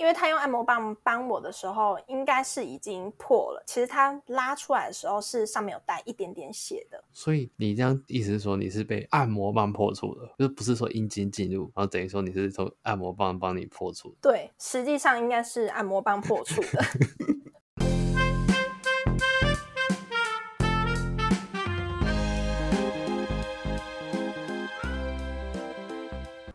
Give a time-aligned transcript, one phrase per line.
[0.00, 3.62] 因为他用按摩棒帮我的时候，应该是已经破了。
[3.66, 7.04] 其实他拉出来的时候是上面有带一点点血的。
[7.12, 14.16] 所以你这样意思是说你是被按摩棒破处的，就是不是说阴茎进入，然后等于说你是从按摩棒帮你破处的。
[14.22, 16.82] 对，实际上应该是按摩棒破处的。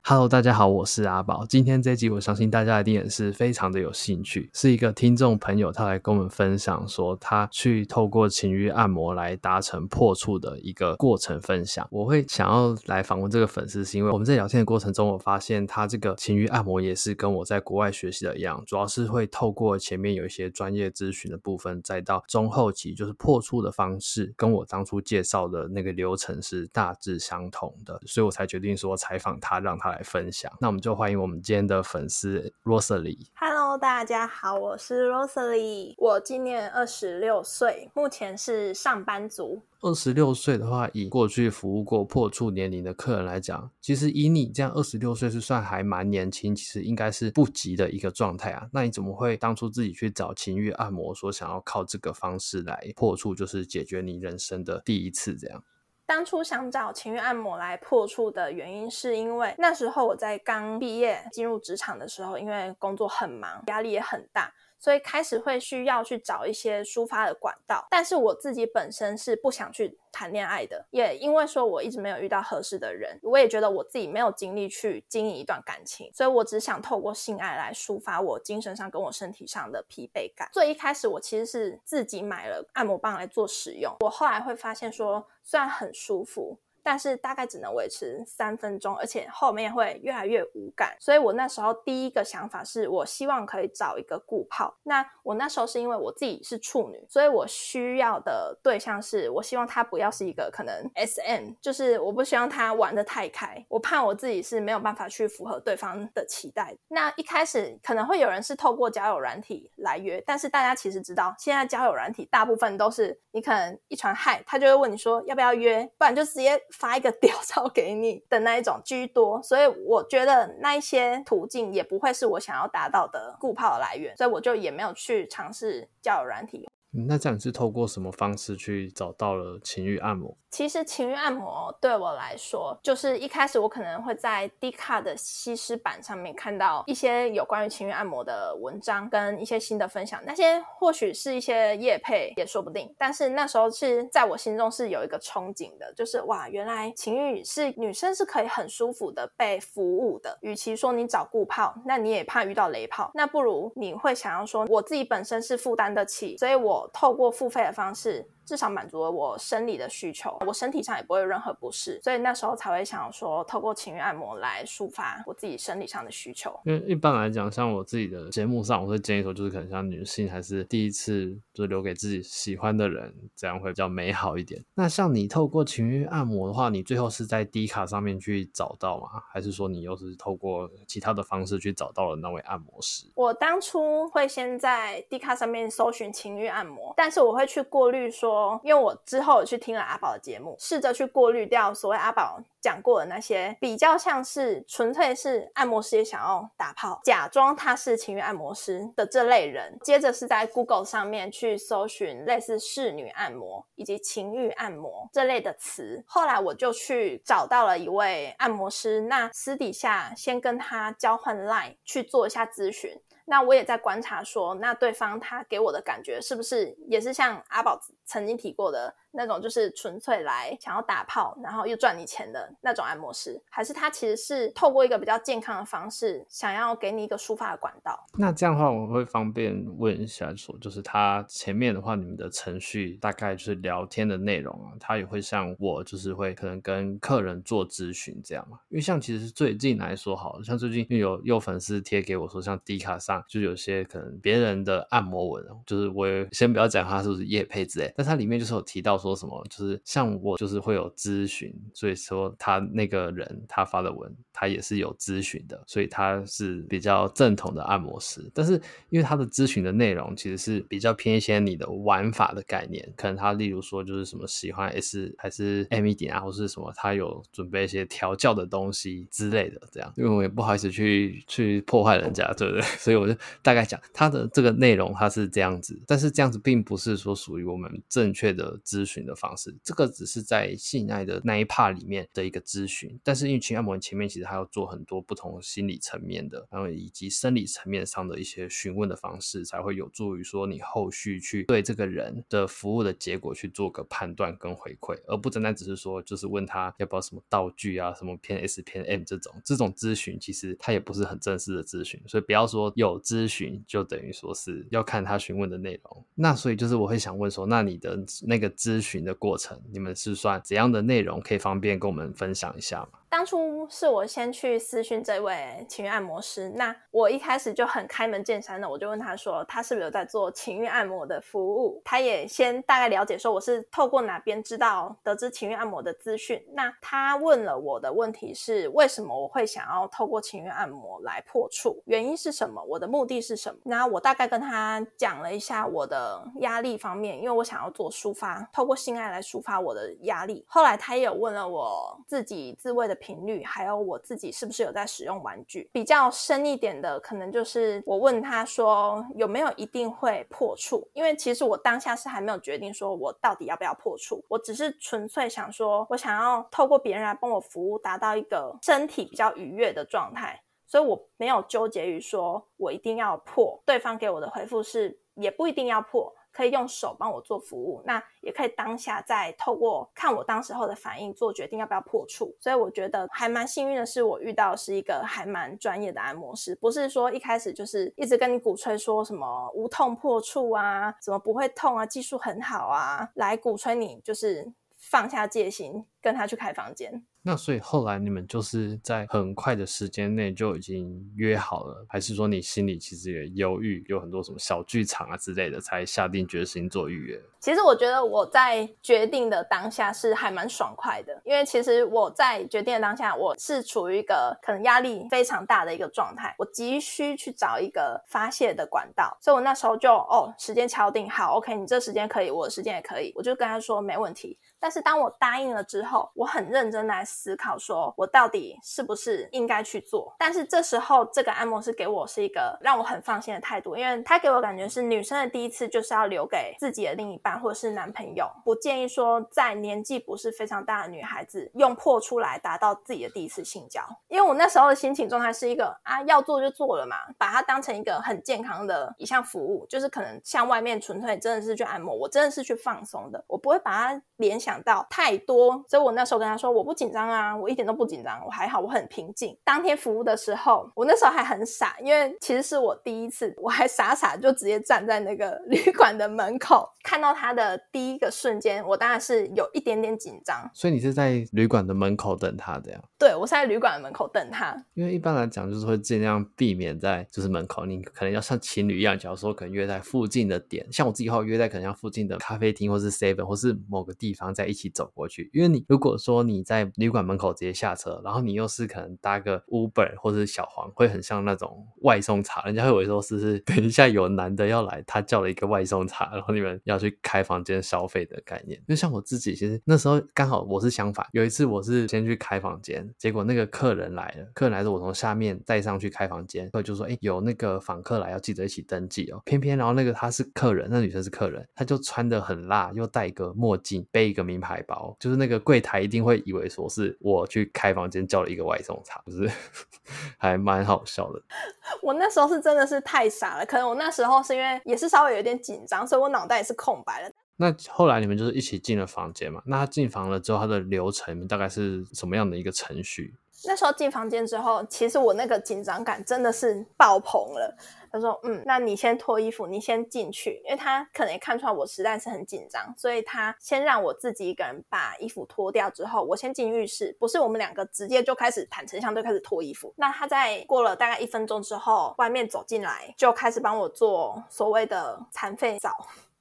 [0.08, 1.44] Hello，大家好，我是阿宝。
[1.50, 4.48] 今天这集，我相信大家一定也是非常的有兴趣。
[4.54, 11.88] 是一个听众朋友，他来跟我们分享说，他去透过情欲按摩来达成破处的一个过程分享。
[11.90, 33.28] 我会想要来访问这个粉丝，是因为我们在聊天的过程中，我发现他这个情欲按摩也是跟我在国外学习的一样，主要是会透过前面有一些专业咨询的部分，再到中后期就是破处的方式，跟我当初介绍的那个流程是大致相同的，所以我才决定说采访他，让他来分享，那我们就欢迎我们今天的粉丝 Rosalie。
[33.36, 39.62] Hello，大家好，我是 Rosalie，我今年二十六岁，目前是上班族。
[39.80, 48.68] 二十六岁的话，以过去服务过破处年龄的客人来讲，其实以你这样二十六岁是算还蛮年轻，其实应该是不急的一个状态啊。
[48.74, 55.64] 那你怎么会当初自己去找情欲按摩，说想要靠这个方式来破处，就是解决你人生的第一次这样？
[56.06, 64.54] 当初想找情欲按摩来破处的原因，是因为那时候我在刚毕业进入职场的时候，因为工作很忙，压力也很大。
[64.86, 80.48] 所以开始会需要去找一些抒发的管道，但是我自己本身是不想去谈恋爱的，也因为说我一直没有遇到合适的人，我也觉得我自己没有精力去经营一段感情，所以我只想透过性爱来抒发我精神上跟我身体上的疲惫感。
[80.54, 86.60] 所以一开始我其实是自己买了按摩棒来做使用，我后来会发现说，虽然很舒服。
[86.86, 90.96] 但是大概只能维持三分钟，而且后面会越来越无感。
[91.00, 94.78] 所以我那时候第一个想法是，我希望可以找一个固炮。
[94.84, 106.78] 那我那时候是因为我自己是处女，所以我需要的对象是我希望他不要是一个可能 SM，就是我不希望他玩得太开，我怕我自己是没有办法去符合对方的期待。
[106.90, 116.62] 那一开始可能会有人是透过交友软体来约，但是大家其实知道，现在交友软体大部分都是你可能一传嗨，他就会问你说要不要约，不然就直接。
[116.78, 126.68] 发一个屌照给你的那一种居多，所以我觉得那一些途径也不会是我想要达到的固泡的来源，所以我就也没有去尝试交友软体。
[127.08, 130.36] 那这样是透过什么方式去找到了情欲按摩？
[130.50, 142.94] 其实情欲按摩对我来说，就是一开始我可能会在 d 卡的西施版上面看到一些有关于情欲按摩的文章跟一些新的分享，那些或许是一些业配也说不定。
[142.98, 150.38] 但是那时候是在我心中是有一个憧憬的，就是哇，原来情欲是女生是可以很舒服的被服务的。
[150.42, 156.85] 与其说你找固炮，那你也怕遇到雷炮，那不如你会想要说，我自己本身是负担得起，所以我。
[156.94, 158.28] 透过付费的方式。
[158.46, 166.54] 至少满足了我生理的需求，我身体上也不会有任何不适，所以那时候才会想说，透过情欲按摩来抒发我自己生理上的需求。
[166.66, 174.64] 因为一般来讲，像我自己的节目上，我会建议说，就是可能像女性还是第一次，就留给自己喜欢的人，这样会比较美好一点。
[174.76, 179.08] 那像你透过情欲按摩的话，你最后是在 D 卡上面去找到吗？
[179.34, 183.08] 还是说你又是透过其他的方式去找到了那位按摩师？
[183.16, 188.35] 我当初会先在 D 卡上面搜寻情欲按摩，但是我会去过滤说。
[188.64, 199.78] 因为我之后去听了阿宝的节目，试着去过滤掉所谓阿宝讲过的那些比较像是纯粹是按摩师也想要打炮，假装他是情欲按摩师的这类人。
[199.84, 206.04] 接着是在 Google 上面去搜寻类似侍女按摩以及情欲按摩这类的词。
[206.08, 213.00] 后来我就去找到了一位按摩师，那私底下先跟他交换 Line 去做一下咨询。
[213.26, 218.96] 那我也在观察说，那对方他给我的感觉是不是也是像阿宝曾经提过的？
[219.18, 227.98] 那种就是纯粹来想要打炮，然后又赚你钱的那种按摩师，还是他其实是透过一个比较健康的方式，想要给你一个抒发的管道？
[228.18, 238.60] 那这样的话，我会方便问一下说，就是他前面的话，你们的程序大概就是聊天的内容啊，他也会像我，就是会可能跟客人做咨询这样嘛？
[238.68, 249.06] 因为像其实最近来说，好像最近有有粉丝贴给我说，像迪卡上就有些可能别人的按摩文，就是我先不要讲他是不是业配之类，但它里面就是有提到说。
[249.06, 249.46] 说什么？
[249.52, 258.20] 就是像我，就是会有咨询，所以说他那个人他发的文，他也是有咨询的，所以他是比较正统的按摩师。
[258.34, 258.54] 但是
[258.90, 269.94] 因为他的咨询的内容其实是比较偏一些你的玩法的概念，可能他例如说就是什么喜欢 S 还是 M 一点啊，或是什么，他有准备一些调教的东西之类的，这样。
[269.96, 272.62] 因为我也不好意思去去破坏人家，对不对？
[272.80, 306.06] 所以我我就大概讲它的这个内容，它是这样子，但是这样子并不是说属于我们正确的咨询的方式，这个只是在性爱的那一 part 里面的一个咨询，但是因为情欲按摩前面其实还要做很多不同心理层面的，然后以及生理层面上的一些询问的方式，才会有助于说你后续去对这个人的服务的结果去做个判断跟回馈，而不单单只是说就是问他要不要什么道具啊，什么偏 S 偏 M 这种这种咨询，其实它也不是很正式的咨询，所以不要说有咨询就等于说是要看他询问的内容。
[306.16, 311.22] 那所以就是我会想问说，那你的那个咨询的过程，你们是算怎样的内容？
[311.22, 313.00] 可以方便跟我们分享一下吗？
[313.10, 321.82] 当初是我先去私讯这位情欲按摩师，那我一开始就很开门见山的，我就问他说，他是不是有在做情欲按摩的服务？
[321.86, 326.44] 他也先大概了解说我是透过哪边知道得知情欲按摩的资讯。
[326.54, 331.82] 那他问了我的问题是，为什么我会想要透过情欲按摩来破处？
[331.86, 332.62] 原因是什么？
[332.64, 333.60] 我的目的是什么？
[333.64, 340.44] 那我大概跟他讲了一下我的压力方面，因为我想要做抒发，透过性爱来抒发我的压力。
[340.48, 345.70] 后来他也有问了我自己自慰的频率，还有我自己是不是有在使用玩具？
[345.72, 350.88] 比较深一点的，可能就是我问他说有没有一定会破处？
[350.94, 363.62] 因为其实我当下是还没有决定说我到底要不要破处，我只是纯粹想说我想要透过别人来帮我服务，达到一个身体比较愉悦的状态，所以我没有纠结于说我一定要破。
[363.66, 366.14] 对方给我的回复是也不一定要破。
[366.36, 372.36] 可以用手帮我做服务，那也可以当下再透过看我当时候的反应做决定要不要破处。
[372.42, 387.06] 所以我觉得还蛮幸运的是，我遇到是一个还蛮专业的按摩师，不是说一开始就是一直跟你鼓吹说什么无痛破处啊，怎么不会痛啊，技术很好啊，来鼓吹你就是放下戒心跟他去开房间。
[387.28, 397.20] 那所以后来你们就是在很快的时间内就已经约好了，还是说你心里其实也犹豫，有很多什么小剧场啊之类的，才下定决心做预约？
[397.46, 414.40] 其实我觉得我在决定的当下是还蛮爽快的，因为其实我在决定的当下，我是处于一个可能压力非常大的一个状态，我急需去找一个发泄的管道，所以我那时候就哦，时间敲定好，OK，你这时间可以，我的时间也可以，我就跟他说没问题。
[414.60, 420.16] 但是当我答应了之后，我很认真来思考，说我到底是不是应该去做。
[420.18, 428.30] 但是这时候，这个按摩师给我是一个让我很放心的态度，因为他给我感觉是女生的第一次就是要留给自己的另一半或者是男朋友。
[428.44, 433.82] 不建议说在年纪不是非常大的女孩子用破处来达到自己的第一次性交。
[434.08, 444.56] 因为我那时候的心情状态是一个啊，要做就做了嘛，把它当成一个很健康的一项服务，就是可能像外面纯粹真的是去按摩，我真的是去放松的，我不会把它联想。
[444.66, 449.38] 到太多，所以我那时候跟他说，我不紧张啊，我一点都不紧张，我还好，我很平静。
[449.44, 460.50] 当天服务的时候，我那时候还很傻，因为其实是我第一次，我还傻傻就直接站在那个旅馆的门口，看到他的第一个瞬间，我当然是有一点点紧张。
[460.54, 462.82] 所以你是在旅馆的门口等他的呀？
[462.98, 464.56] 对，我是在旅馆的门口等他。
[464.74, 474.46] 因为一般来讲，就是会尽量避免在就是门口，你可能要像情侣一样，假如说可能约在附近的点，像我自己后约在可能像附近的咖啡厅，或是 Seven，或是某个地方在。
[474.46, 488.60] 一起走过去，因为你如果说你在旅馆门口直接下车，然后你又是可能搭个 Uber 或者是小黄，会很像那种外送茶，人家会以为说是是等一下有男的要来，他叫了一个外送茶，然后你们要去开房间消费的概念。
[488.68, 499.22] 就像我自己，其实那时候刚好我是相反，有一次我是先去开房间，结果那个客人来了，客人来的我从下面带上去开房间，所以就说哎有那个访客来要记得一起登记哦。
[499.26, 509.32] 偏偏然后那个他是客人，那女生是客人，她就穿的很辣，又戴一个墨镜，背一个名牌包，就是那个柜台一定会以为说是我去开房间叫了一个外送茶，就是
[510.18, 511.22] 还蛮好笑的。
[511.84, 516.95] 我那时候是真的是太傻了，可能我那时候是因为也是稍微有点紧张，所以我脑袋也是空白了。
[517.38, 519.42] 那后来你们就是一起进了房间嘛？
[519.46, 523.16] 那他进房了之后，他的流程大概是什么样的一个程序？
[523.48, 527.56] 那时候进房间之后，其实我那个紧张感真的是爆棚了。
[527.92, 539.74] 他说：“嗯，那你先脱衣服，你先进去，因为他可能也看出来我实在是很紧张，所以他先让我自己一个人把衣服脱掉之后，我先进浴室，不是我们两个直接就开始坦诚相对开始脱衣服。
[539.78, 545.72] 那他在过了大概一分钟之后，外面走进来，就开始帮我做所谓的残废澡。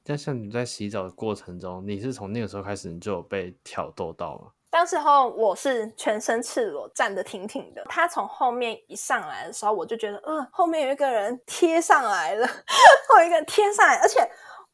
[0.04, 12.44] 但像你在洗澡的过程中，你是从那个时候开始你就有被挑逗到吗？”当时候我是全身赤裸站得挺挺的，他从后面一上来的时候，我就觉得，呃，后面有一个人贴上来了，
[13.08, 14.20] 后一个人贴上来，而且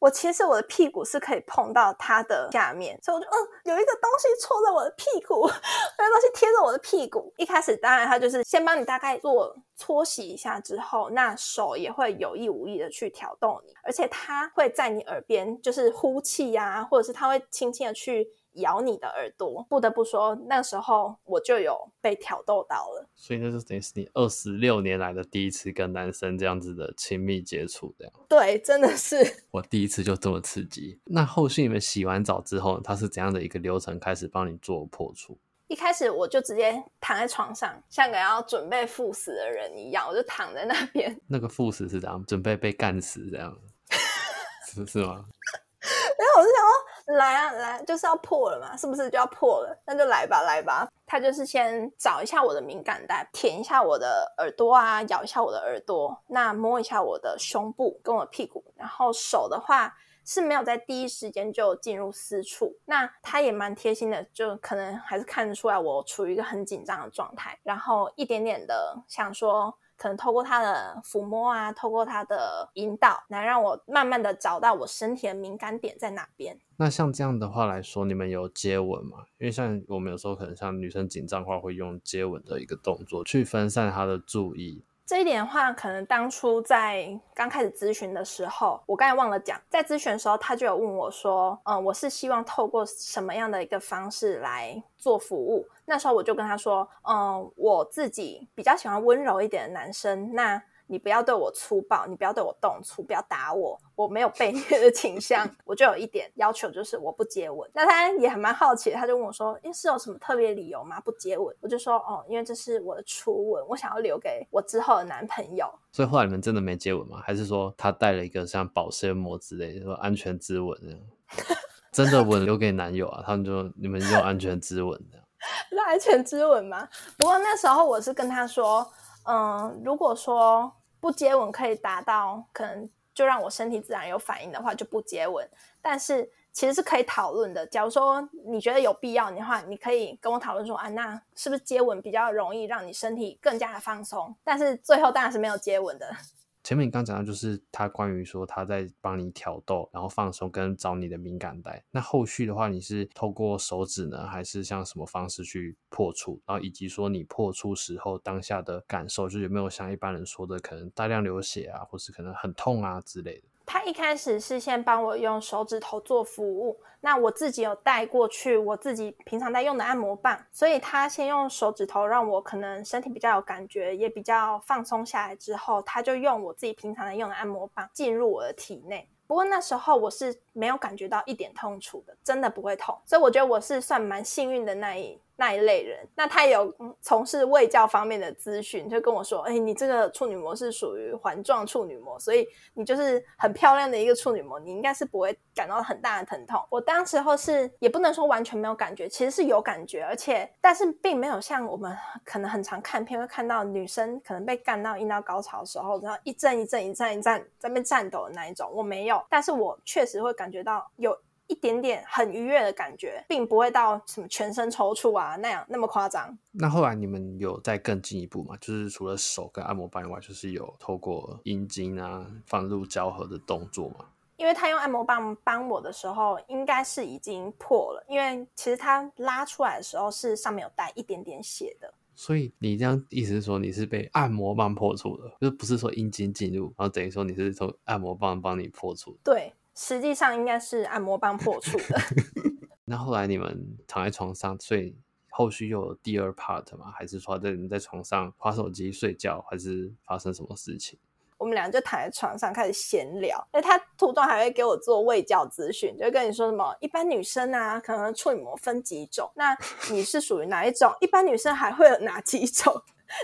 [0.01, 5.47] 我其实我的屁股是可以碰到它的下面，所以我就嗯，有一个东西戳着我的屁股，
[5.95, 7.31] 那个东西贴着我的屁股。
[7.37, 18.27] 一开始当然它就是先帮你大概做搓洗一下之后，那手也会有意无意的去挑动你，而且它会在你耳边就是呼气呀、啊，或者是它会轻轻的去。
[18.55, 23.07] 咬你的耳朵，不得不说，那时候我就有被挑逗到了。
[23.15, 28.13] 所以那就等于是你二十六年来的第一次跟男生这样子的亲密接触，这样。
[28.27, 29.15] 对，真的是。
[29.51, 30.99] 我第一次就这么刺激。
[31.05, 35.37] 那后续你们洗完澡之后，他是怎样的一个流程开始帮你做破处？
[35.67, 41.17] 一开始我就直接躺在床上，像个要准备赴死的人一样，我就躺在那边。
[41.27, 42.21] 那个赴死是怎样？
[42.25, 43.57] 准备被干死这样？
[44.67, 45.23] 是是吗？
[46.17, 46.90] 然后我就想说。
[47.11, 49.77] 来啊来，就是要破了嘛，是不是就要破了？
[49.85, 50.87] 那就来吧来吧。
[51.05, 59.93] 他就是先找一下我的敏感带，舔一下我的耳朵啊，咬一下我的耳朵，那摸一下我的胸部跟我屁股，然后手的话
[60.25, 62.77] 是没有在第一时间就进入私处。
[62.85, 69.77] 那他也蛮贴心的，就可能还是看得出来我处于一个很紧张的状态，然后一点点的想说。
[70.01, 76.57] 可能透过他的抚摸啊，透过他的引导，来让我慢慢的找到我身体的敏感点在哪边。
[76.77, 79.19] 那像这样的话来说，你们有接吻吗？
[79.37, 84.83] 因为像我们有时候可能像女生紧张的话，会用接吻的一个动作去分散她的注意。
[85.11, 95.67] 这一点的话，可能当初在刚开始咨询的时候，我刚才忘了讲，在咨询的时候，他就有问我说，嗯，我是希望透过什么样的一个方式来做服务？
[95.83, 100.63] 那时候我就跟他说，嗯，我自己比较喜欢温柔一点的男生，那。
[100.91, 105.49] 你不要对我粗暴，你不要对我动粗，不要打我，我没有被 虐的倾向。
[105.63, 107.69] 我就有一点要求，就是我不接吻。
[107.73, 110.99] 那他也还蛮好奇，他就问我说：“诶，是有什么特别理由吗？
[110.99, 117.21] 不接吻？”我就说：“哦，因为这是我的初吻，我想要留给我之后的男朋友。”所以后来你们真的没接吻吗？
[117.23, 120.99] 还是说他带了一个像保鲜膜之类的，说安全之吻这样？
[121.93, 123.23] 真的吻留给男友啊？
[123.25, 125.25] 他们就你们用安全之吻这样？
[125.71, 126.85] 那安全之吻吗？
[127.17, 128.85] 不过那时候我是跟他说
[129.23, 130.69] ：“嗯，如果说。”
[131.01, 135.45] 不接吻可以达到可能就让我身体自然有反应的话，就不接吻。
[135.81, 137.65] 但是其实是可以讨论的。
[137.65, 144.33] 假如说你觉得有必要的话，你可以跟我讨论说啊，那是不是接吻比较容易让你身体更加的放松？
[144.43, 146.15] 但是最后当然是没有接吻的。
[146.63, 151.83] 前面你刚讲到，就是他关于说他在帮你挑逗，然后放松跟找你的敏感带。
[151.89, 156.39] 那后续的话，你是透过手指呢，还是像什么方式去破处？
[156.45, 163.47] 然后以及说你破处时候当下的感受，就有没有像一般人说的，可能大量流血啊，或是可能很痛啊之类的？
[163.71, 179.07] 他一开始是先帮我用手指头做服务，那我自己有带过去我自己平常在用的按摩棒，所以他先用手指头让我可能身体比较有感觉，也比较放松下来之后，他就用我自己平常在用的按摩棒进入我的体内。
[179.25, 186.07] 不过那时候我是没有感觉到一点痛楚的，真的不会痛，所以我觉得我是算蛮幸运的那一那一类人。
[186.15, 186.71] 那他有
[187.01, 209.19] 从事卫教方面的咨询，就跟我说：“哎，你这个处女膜是属于环状处女膜，所以你就是很漂亮的一个处女膜，你应该是不会感到很大的疼痛。”我当时候是也不能说完全没有感觉，其实是有感觉，而且但是并没有像我们可能很常看片会看到女生可能被干到阴道高潮的时候，然后一阵一阵一阵一阵在那边颤抖的那一种，我没有。
[209.27, 211.17] 但是我确实会感觉到有
[211.51, 216.35] 一点点很愉悦的感觉，并不会到什么全身抽搐啊那样那么夸张。
[216.51, 218.55] 那后来你们有再更进一步吗？
[218.61, 224.05] 就是除了手跟按摩棒以外，就是有透过阴茎啊放入交合的动作吗？
[224.37, 231.93] 因为他用按摩棒帮我的时候，应该是已经破了，因为其实他拉出来的时候是上面有带一点点血的。
[232.15, 239.17] 所以你这样意思是说你是被按摩棒破处的，就不是说阴茎进入，然后等于说你是从按摩棒帮你破处。
[239.23, 241.99] 对，实际上应该是按摩棒破处的。
[242.85, 244.95] 那后来你们躺在床上，所以
[245.31, 246.93] 后续又有第二 part 吗？
[246.95, 250.99] 还是说在你在床上划手机睡觉，还是发生什么事情？
[251.39, 259.57] 我们俩就躺在床上开始闲聊，哎，他途中还会给我做卫教咨询，就跟你说什么一般女生啊，可能处女膜分几种，那
[259.89, 260.93] 你是属于哪一种？
[261.01, 262.71] 一般女生还会有哪几种？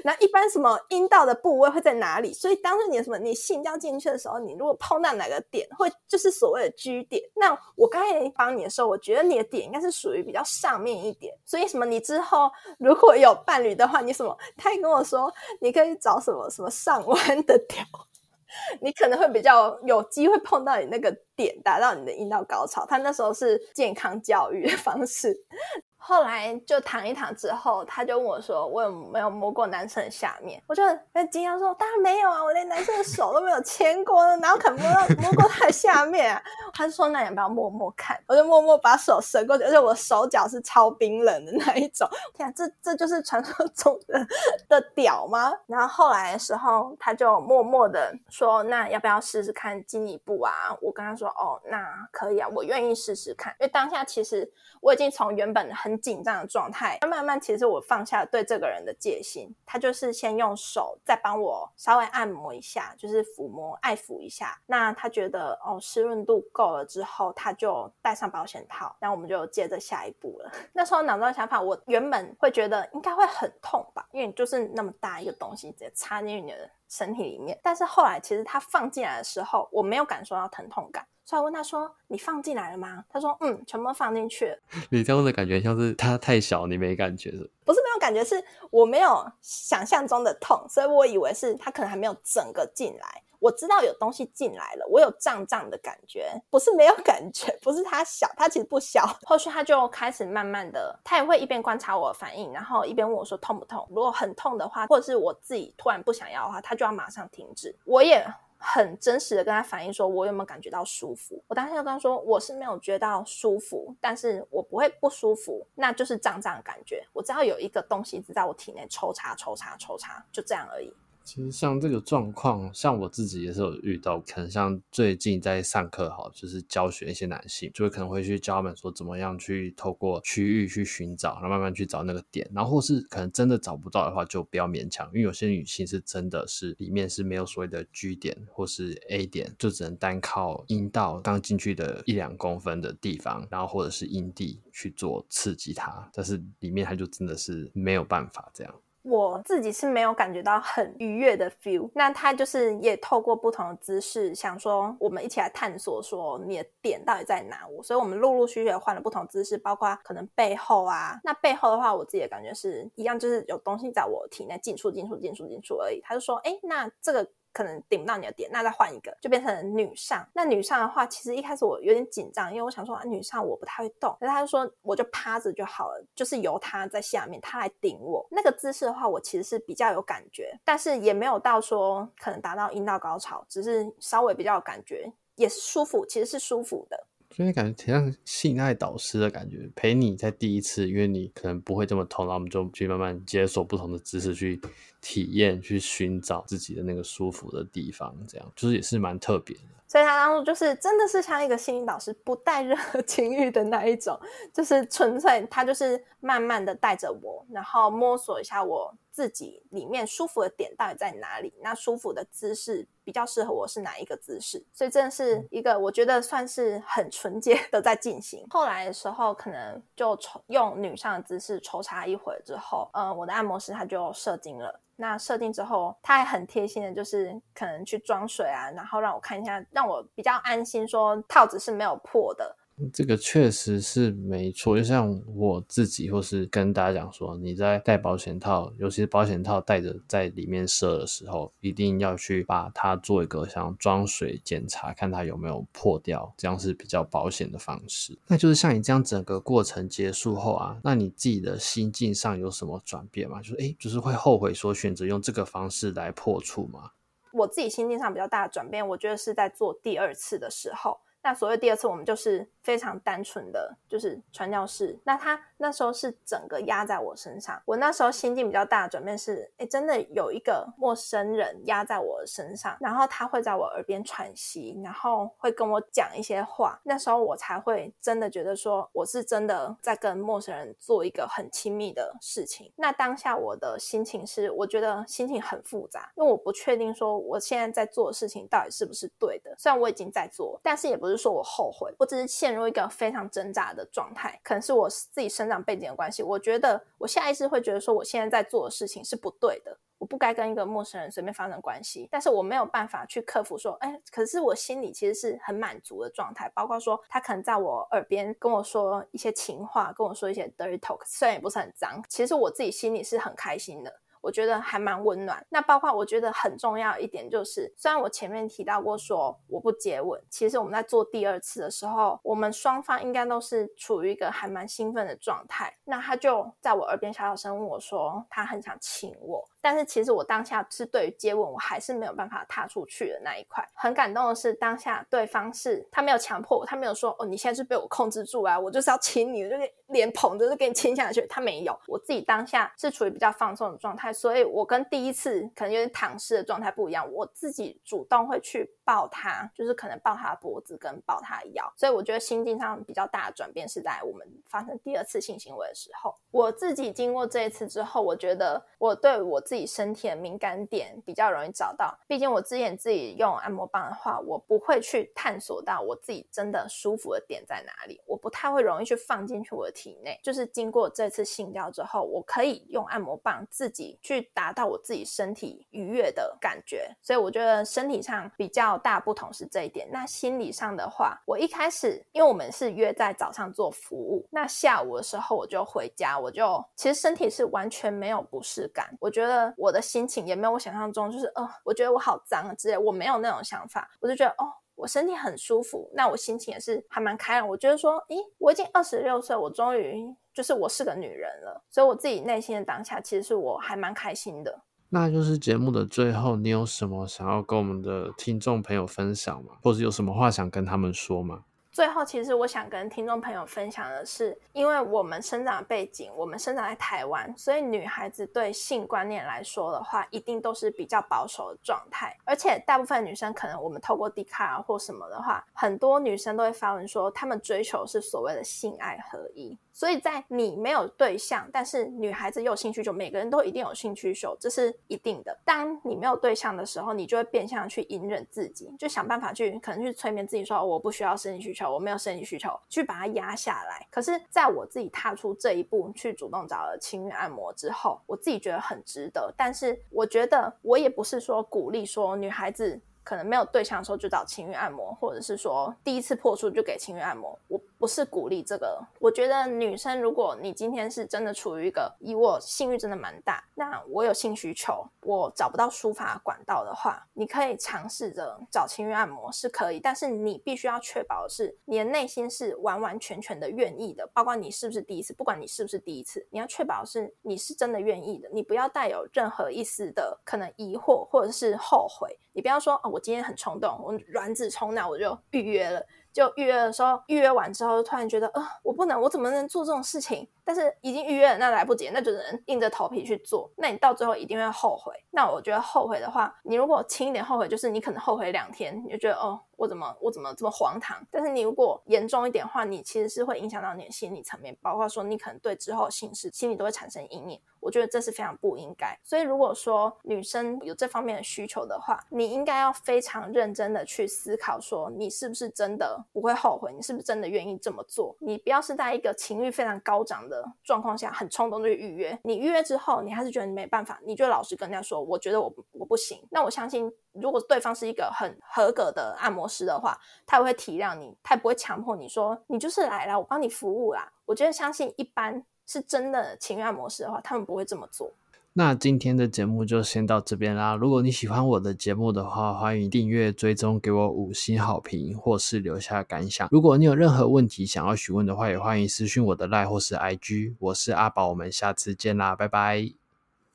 [0.03, 2.33] 那一般什么阴道的部位会在哪里？
[2.33, 7.21] 所以当时你什么你性交进去的时候，你如果碰到哪个点，会就是所谓的 G 点。
[7.35, 11.33] 那我刚才帮你的时候，我觉得你的点应该是属于比较上面一点。
[11.45, 17.77] 所以什么你之后如果有伴侣的话，你什么他也跟我说，你可以找什么什么上弯的屌，
[18.81, 22.85] 你可能会比较有机会碰到你那个点，达到你的阴道高潮。
[22.85, 25.37] 他那时候是健康教育的方式。
[26.07, 30.81] 后来就躺一躺之后，他就问我说：“我有没有摸过男生的下面？”我就
[31.13, 36.41] 很惊讶说：“当然没有啊，我连男生的手都没有牵过，哪有可能摸到摸过他的下面啊？”
[36.73, 42.07] 他就说：“那你要不要摸摸看？”我就默默把手伸过去，而且我手脚是超冰冷的那一种。
[42.33, 44.25] 天啊，这这就是传说中的
[44.69, 45.51] 的屌吗？
[45.65, 54.49] 然后后来的时候，他就默默的说：“那要不要试试看进一步啊？”我跟他说：“哦，那可以啊，我愿意试试看。”因为当下其实
[54.79, 59.53] 我已经从原本很紧张的状态，那慢慢其实我放下对这个人的戒心。
[59.65, 64.59] 他就是先用手再帮我稍微按摩一下，就是抚摸、爱抚一下。
[64.65, 68.95] 那他觉得哦，湿润度够了之后，他就戴上保险套。
[68.99, 70.51] 然后我们就接着下一步了。
[70.73, 77.59] 那时候脑中的想法，我原本会觉得应该会很痛吧，因为你就是那么大一个东西直接插进你的身体里面。
[77.61, 81.05] 但是后来其实他放进来的时候，我没有感受到疼痛感。
[81.27, 84.57] 所以我问他说：“你放进来了吗？”他说：“嗯，全部放进去了。
[84.89, 87.51] ”你这样的感觉像是他太小，你没感觉是？
[87.65, 88.41] 不是没有感觉，是
[88.71, 93.23] 我没有想象中的痛，所以我以为是他可能还没有整个进来。
[93.39, 99.05] 我知道有东西进来了，我有胀胀的感觉，不是没有感觉， 不是他小，他其实不小。
[99.27, 103.85] 后续他就开始慢慢的，他也会一边观察我的反应，然后一边问我说痛不痛？
[103.89, 107.75] 如果很痛的话，或者是我自己突然不想要的话，他就要马上停止。
[107.83, 108.25] 我也。
[108.57, 111.43] 很真实的跟他反映说，我有没有感觉到舒服？
[111.47, 117.05] 我当时就跟他说，我是没有觉得到舒服，但是我不会不舒服，那就是胀胀的感觉。
[117.13, 120.93] 我知道有一个东西在我体内抽插、抽插、抽插，就这样而已。
[121.27, 148.73] 其实像这个状况，像我自己也是有遇到，可能像最近在上课，哈，就是教学一些男性，就会可能会去教他们说怎么样去透过区域去寻找，然后慢慢去找那个点，然后或是可能真的找不到的话，就不要勉强，因为有些女性是真的是里面是没有所谓的 G 点或是 A 点，就只能单靠阴道刚进去的一两公分的地方，然后或者是阴蒂去做刺激它，但是里面它就真的是没有办法这样。
[149.07, 157.67] 我自己是没有感觉到很愉悦的 feel，那他就是也透过不同的姿势，想说我们一起来探索，说你的点到底在哪？
[157.67, 166.01] 我，所以我们陆陆续续换了不同姿势，包括可能背后啊，那背后的话，我自己的感觉是一样，就是有东西在我体内进出、进出、进出、进出而已。
[166.01, 167.27] 他就说，哎，那这个。
[167.57, 170.23] 可能顶不到你的点，那再换一个，就变成女上。
[170.31, 174.15] 那女上的话，其实一开始我有点紧张，因为我想说啊，女上我不太会动。
[174.21, 178.23] 那他就说，我就趴着就好了，就是由他在下面，他来顶我。
[178.29, 187.07] 那个姿势的话，我其实是比较有感觉，但是也没有到说可能达到阴道高潮，只是稍微比较有感觉，也是舒服，其实是舒服的。
[187.37, 194.59] 所以感觉挺像性爱导师的感觉，陪你在第一次，因为你可能不会这么痛，然后我们就去慢慢解锁不同的知识去。
[194.99, 199.76] 体验去寻找自己的那个舒服的地方，这样就是也是蛮特别的。
[199.87, 204.19] 所以他当初就是真的是像一个心理导师，不带任何 情欲的那一种，
[204.53, 214.65] 就是纯粹他就是慢慢的带着我，然后摸索一下我自己里面舒服的点到底在哪里，那舒服的姿势比较适合我是哪一个姿势。
[214.73, 218.45] 所以真的是一个我觉得算是很纯洁的在进行。
[218.49, 224.81] 后来的时候可能就抽用女上的姿势抽插一会之后，嗯，我的按摩师他就射精了。
[224.97, 232.56] 那设定之后，他还很贴心的，就是可能去装水啊，然后让我看一下，让我比较安心，说套子是没有破的。
[232.93, 248.15] 这个确实是没错，就像我自己，或是跟大家讲说，你在戴保险套，尤其是保险套戴着在里面射的时候，一定要去把它做一个像装水检查，看它有没有破掉，这样是比较保险的方式。
[248.27, 253.41] 那就是像你这样整个过程结束后啊，那你自己的心境上有什么转变吗？
[253.41, 256.91] 就是哎，就是会后悔说选择用这个方式来破处吗？
[257.33, 260.99] 我自己心境上比较大的转变，我觉得是在做第二次的时候。
[261.27, 264.97] 那所谓第二次，我们就是非常单纯的，就是传教士。
[265.03, 276.79] 那他那时候是整个压在我身上，我那时候心境比较大的转变是，哎，真的有一个陌生人压在我身上，然后他会在我耳边喘息，然后会跟我讲一些话。
[276.83, 282.71] 那时候我才会真的觉得说，我是真的在跟陌生人做一个很亲密的事情。
[282.77, 289.53] 那当下我的心情是，我觉得心情很复杂，因为我不确定说我现在在做的事情到底是不是对的。
[289.57, 291.16] 虽然我已经在做，但是也不是。
[291.17, 296.21] 说我后悔，我只是陷入一个非常挣扎的状态，可能是我自己生长背景的关系。
[296.21, 302.07] 我觉得我下意识会觉得说，我现在在做的事情是不对的，我不该跟一个陌生人随便发生关系。
[302.11, 306.49] 但是我没有办法去克服说，哎，可是我心里其实是很满足的状态。
[306.53, 313.93] 包括说，他可能在我耳边跟我说一些情话，跟我说一些 dirty talk，虽然也不是很脏，其实我自己心里是很开心的。
[314.27, 315.41] 我觉得还蛮温暖。
[315.47, 325.73] 那包括我觉得很重要一点就是，虽然我前面提到过说我不接吻，其实我们在做第二次的时候，我们双方应该都是处于一个还蛮兴奋的状态。
[325.85, 329.47] 那他就在我耳边小小声问我说，他很想亲我。
[329.61, 333.67] 但是其实我当下是对于接吻，我还是没有办法踏出去的那一块。
[333.73, 339.55] 很感动的是，当下对方是他没有强迫我，他没有说哦，你现在是被我控制住啊，我就是要亲你，我就
[339.87, 341.25] 脸捧着就给你亲下去。
[341.27, 351.71] 他没有，我自己当下是处于比较放松的状态，所以我跟第一次可能有点躺尸的状态不一样，我自己主动会去抱他，就是可能抱他的脖子跟抱他的腰。
[351.75, 356.15] 所以我觉得心境上比较大的转变是在我们发生第二次性行为的时候。
[356.31, 361.97] 我自己经过这一次之后，我觉得我对我自己身体的敏感点比较容易找到。
[362.05, 370.19] 毕竟我之前自己用按摩棒的话，我不会去探索到我自己真的舒服的点在哪里，我不太会容易去放进去我的体内。
[370.21, 376.93] 就是经过这次性交之后，我可以用按摩棒自己去达到我自己身体愉悦的感觉。
[377.01, 379.87] 所以我觉得身体上比较大不同是这一点。
[379.91, 388.95] 那心理上的话，我一开始因为我们是约在早上做服务，那下午的时候我就回家，我就其实身体是完全没有不适感。
[388.99, 393.89] 我觉得我的心情也没有我想象中就是呃，我觉得我好脏啊之类，我没有那种想法。
[393.99, 397.47] 我就觉得哦，我身体很舒服，那我心情也是还蛮开朗。
[397.47, 404.61] 我觉得说，诶，我已经二十六岁，我终于就是我是个女人了，所以我自己内心的当下其实是我还蛮开心的。
[404.89, 409.53] 那就是节目的最后，你有什么想要跟我们的听众朋友分享吗？
[409.61, 411.43] 或者有什么话想跟他们说吗？
[411.77, 422.17] 最后，其实我想跟听众朋友分享的是，因为我们生长背景，我们生长在台湾，所以女孩子对性观念来说的话，一定都是比较保守的状态。
[422.25, 429.55] 而且，大部分女生可能我们透过 Dcard 或什么的话，很多女生都会发文说，她们追求是所谓的性爱合一。
[429.77, 435.37] 所以在你没有对象，但是女孩子有兴趣，就，每个人都一定有兴趣秀，这是一定的。
[435.45, 443.85] 当你没有对象的时候，你就会变相去隐忍自己，就想办法去可能去催眠自己说，说我不需要生理需求，我没有生理需求，去把它压下来。
[443.91, 449.31] 可是，在我自己踏出这一步，去主动找了情欲按摩之后，我自己觉得很值得。
[449.37, 457.37] 但是，我觉得我也不是说鼓励说女孩子可能没有对象的时候就找情欲按摩，或者是说第一次破处就给情欲按摩。
[457.47, 457.61] 我。
[457.79, 485.85] 不是鼓励这个，我觉得女生，如果你今天是真的处于一个以我性欲真的蛮大，那我有性需求，我找不到抒发管道的话，你可以尝试着找情欲按摩是可以，但是你必须要确保的是你的内心是完完全全的愿意的，包括你是不是第一次，不管你是不是第一次，你要确保是你是真的愿意的，你不要带有任何一丝的可能疑惑或者是后悔，你不要说哦，我今天很冲动，我卵子冲脑我就预约了。
[486.17, 490.27] 就预约的时候，预约完之后，突然觉得，呃，我不能，我怎么能做这种事情？
[490.43, 493.47] 但是已经预约了，那来不及，那就只能硬着头皮去做。
[493.55, 494.91] 那你到最后一定会后悔。
[495.11, 499.39] 那我觉得后悔的话，你如果轻一点后悔，就是你可能后悔两天，你就觉得，哦。
[499.57, 501.05] 我怎么我怎么这么荒唐？
[501.11, 507.41] 但是你如果严重一点的话，你其实是会影响到你的心理层面，包括说你可能对之后性事心理都会产生阴影。
[507.59, 508.97] 我觉得这是非常不应该。
[509.03, 518.15] 所以如果说女生有这方面的需求的话，你应该要非常认真的去思考，说你是不是真的不会后悔，你是不是真的愿意这么做？
[518.19, 522.17] 你不要是在一个情欲非常高涨的状况下，很冲动的去预约。
[522.23, 526.25] 你预约之后，你还是觉得你没办法，你就老实跟人家说，我觉得我我不行。
[526.29, 526.93] 那我相信。
[527.19, 534.11] 如果对方是一个很合格的按摩师的话，他也会体谅你，他也不会强迫你说你就是来了，我帮你服务啦。
[534.25, 538.11] 我觉得相信一般是真的情愿模式的话，他们不会这么做。
[538.53, 540.75] 那今天的节目就先到这边啦。
[540.75, 546.47] 如果你喜欢我的节目的话，欢迎订阅、追踪，给我五星好评，或是留下感想。
[546.51, 550.55] 如果你有任何问题想要询问的话，也欢迎私讯我的 LINE 或是 IG。
[550.57, 553.06] 我是阿宝，我们下次见啦，拜拜。